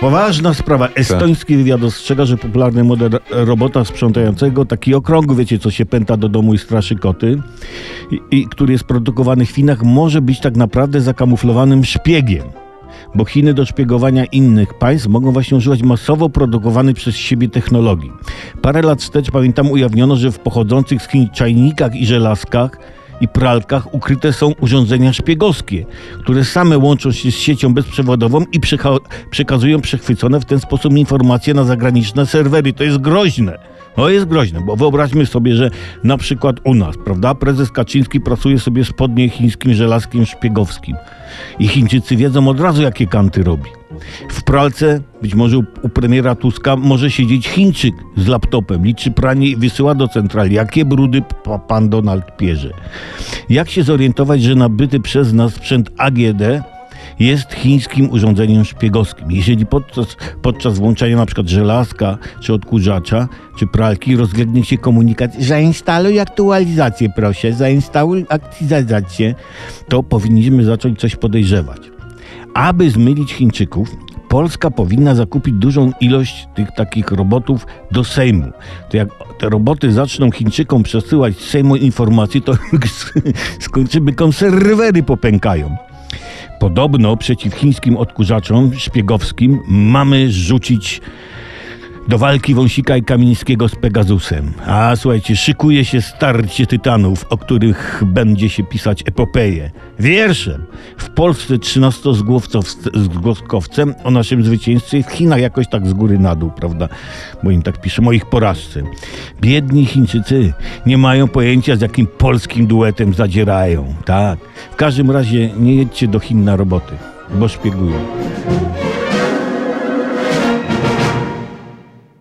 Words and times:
Poważna 0.00 0.54
sprawa. 0.54 0.88
Estoński 0.94 1.56
wywiad 1.56 1.82
ostrzega, 1.82 2.24
że 2.24 2.36
popularny 2.36 2.84
model 2.84 3.10
robota 3.30 3.84
sprzątającego, 3.84 4.64
taki 4.64 4.94
okrągły, 4.94 5.36
wiecie, 5.36 5.58
co 5.58 5.70
się 5.70 5.86
pęta 5.86 6.16
do 6.16 6.28
domu 6.28 6.54
i 6.54 6.58
straszy 6.58 6.96
koty, 6.96 7.42
i, 8.10 8.20
i 8.30 8.46
który 8.46 8.72
jest 8.72 8.84
produkowany 8.84 9.46
w 9.46 9.50
Chinach, 9.50 9.82
może 9.82 10.22
być 10.22 10.40
tak 10.40 10.56
naprawdę 10.56 11.00
zakamuflowanym 11.00 11.84
szpiegiem. 11.84 12.44
Bo 13.14 13.24
Chiny 13.24 13.54
do 13.54 13.66
szpiegowania 13.66 14.24
innych 14.24 14.74
państw 14.74 15.08
mogą 15.08 15.32
właśnie 15.32 15.56
używać 15.56 15.82
masowo 15.82 16.28
produkowanej 16.28 16.94
przez 16.94 17.16
siebie 17.16 17.48
technologii. 17.48 18.12
Parę 18.62 18.82
lat 18.82 19.02
wstecz, 19.02 19.30
pamiętam, 19.30 19.70
ujawniono, 19.70 20.16
że 20.16 20.32
w 20.32 20.38
pochodzących 20.38 21.02
z 21.02 21.08
Chin 21.08 21.28
czajnikach 21.30 21.94
i 21.94 22.06
żelazkach 22.06 22.78
i 23.20 23.28
pralkach 23.28 23.94
ukryte 23.94 24.32
są 24.32 24.52
urządzenia 24.60 25.12
szpiegowskie, 25.12 25.86
które 26.22 26.44
same 26.44 26.78
łączą 26.78 27.12
się 27.12 27.30
z 27.30 27.34
siecią 27.34 27.74
bezprzewodową 27.74 28.44
i 28.52 28.60
przekazują 29.30 29.80
przechwycone 29.80 30.40
w 30.40 30.44
ten 30.44 30.60
sposób 30.60 30.92
informacje 30.92 31.54
na 31.54 31.64
zagraniczne 31.64 32.26
serwery. 32.26 32.72
To 32.72 32.84
jest 32.84 32.98
groźne. 32.98 33.75
To 33.96 34.10
jest 34.10 34.26
groźne, 34.26 34.60
bo 34.60 34.76
wyobraźmy 34.76 35.26
sobie, 35.26 35.54
że 35.54 35.70
na 36.04 36.16
przykład 36.16 36.56
u 36.64 36.74
nas, 36.74 36.96
prawda, 37.04 37.34
prezes 37.34 37.70
Kaczyński 37.70 38.20
pracuje 38.20 38.58
sobie 38.58 38.84
spodnie 38.84 39.28
chińskim 39.28 39.74
żelazkiem 39.74 40.26
szpiegowskim 40.26 40.96
i 41.58 41.68
Chińczycy 41.68 42.16
wiedzą 42.16 42.48
od 42.48 42.60
razu, 42.60 42.82
jakie 42.82 43.06
kanty 43.06 43.42
robi. 43.42 43.70
W 44.30 44.42
pralce, 44.42 45.00
być 45.22 45.34
może 45.34 45.58
u, 45.58 45.88
premiera 45.88 46.34
Tuska, 46.34 46.76
może 46.76 47.10
siedzieć 47.10 47.48
Chińczyk 47.48 47.94
z 48.16 48.26
laptopem, 48.26 48.84
liczy 48.84 49.10
pranie 49.10 49.48
i 49.48 49.56
wysyła 49.56 49.94
do 49.94 50.08
centrali, 50.08 50.54
jakie 50.54 50.84
brudy 50.84 51.22
pa, 51.44 51.58
pan 51.58 51.88
Donald 51.88 52.36
pierze. 52.36 52.70
Jak 53.48 53.70
się 53.70 53.82
zorientować, 53.82 54.42
że 54.42 54.54
nabyty 54.54 55.00
przez 55.00 55.32
nas 55.32 55.54
sprzęt 55.54 55.90
AGD 55.98 56.42
jest 57.18 57.52
chińskim 57.52 58.10
urządzeniem 58.10 58.64
szpiegowskim. 58.64 59.32
Jeżeli 59.32 59.66
podczas, 59.66 60.16
podczas 60.42 60.78
włączania 60.78 61.16
na 61.16 61.26
przykład 61.26 61.48
żelazka, 61.48 62.18
czy 62.40 62.54
odkurzacza, 62.54 63.28
czy 63.58 63.66
pralki 63.66 64.16
rozlegnie 64.16 64.64
się 64.64 64.78
komunikat 64.78 65.34
zainstaluj 65.34 66.20
aktualizację 66.20 67.08
proszę, 67.16 67.52
zainstaluj 67.52 68.26
aktualizację, 68.28 69.34
to 69.88 70.02
powinniśmy 70.02 70.64
zacząć 70.64 71.00
coś 71.00 71.16
podejrzewać. 71.16 71.80
Aby 72.54 72.90
zmylić 72.90 73.32
Chińczyków, 73.32 73.96
Polska 74.28 74.70
powinna 74.70 75.14
zakupić 75.14 75.54
dużą 75.54 75.92
ilość 76.00 76.48
tych 76.54 76.72
takich 76.72 77.10
robotów 77.10 77.66
do 77.90 78.04
Sejmu. 78.04 78.52
To 78.90 78.96
jak 78.96 79.08
te 79.38 79.48
roboty 79.48 79.92
zaczną 79.92 80.30
Chińczykom 80.30 80.82
przesyłać 80.82 81.36
z 81.36 81.50
Sejmu 81.50 81.76
informacji, 81.76 82.42
to 82.42 82.52
skończymy 83.60 84.12
konserwery 84.12 85.02
popękają. 85.02 85.76
Podobno 86.58 87.16
przeciw 87.16 87.54
chińskim 87.54 87.96
odkurzaczom 87.96 88.74
szpiegowskim 88.74 89.60
mamy 89.68 90.32
rzucić 90.32 91.00
do 92.08 92.18
walki 92.18 92.54
Wąsika 92.54 92.96
i 92.96 93.02
Kamińskiego 93.02 93.68
z 93.68 93.76
Pegazusem. 93.76 94.52
A 94.66 94.96
słuchajcie, 94.96 95.36
szykuje 95.36 95.84
się 95.84 96.02
starcie 96.02 96.66
tytanów, 96.66 97.26
o 97.30 97.38
których 97.38 98.02
będzie 98.06 98.48
się 98.48 98.64
pisać 98.64 99.02
epopeję. 99.06 99.70
Wierszem. 99.98 100.64
W 100.98 101.10
Polsce 101.10 101.54
13-zgłoskowcem 101.54 103.94
o 104.04 104.10
naszym 104.10 104.44
zwycięzcy, 104.44 105.02
w 105.02 105.12
Chinach 105.12 105.40
jakoś 105.40 105.68
tak 105.68 105.86
z 105.86 105.92
góry 105.92 106.18
na 106.18 106.34
dół, 106.34 106.50
prawda? 106.50 106.88
Bo 107.42 107.50
im 107.50 107.62
tak 107.62 107.80
pisze, 107.80 108.02
moich 108.02 108.26
porażce. 108.26 108.82
Biedni 109.40 109.86
Chińczycy 109.86 110.52
nie 110.86 110.98
mają 110.98 111.28
pojęcia, 111.28 111.76
z 111.76 111.80
jakim 111.80 112.06
polskim 112.06 112.66
duetem 112.66 113.14
zadzierają. 113.14 113.94
Tak. 114.04 114.38
W 114.72 114.76
każdym 114.76 115.10
razie 115.10 115.50
nie 115.58 115.74
jedźcie 115.74 116.08
do 116.08 116.18
Chin 116.18 116.44
na 116.44 116.56
roboty, 116.56 116.92
bo 117.34 117.48
szpiegują. 117.48 117.96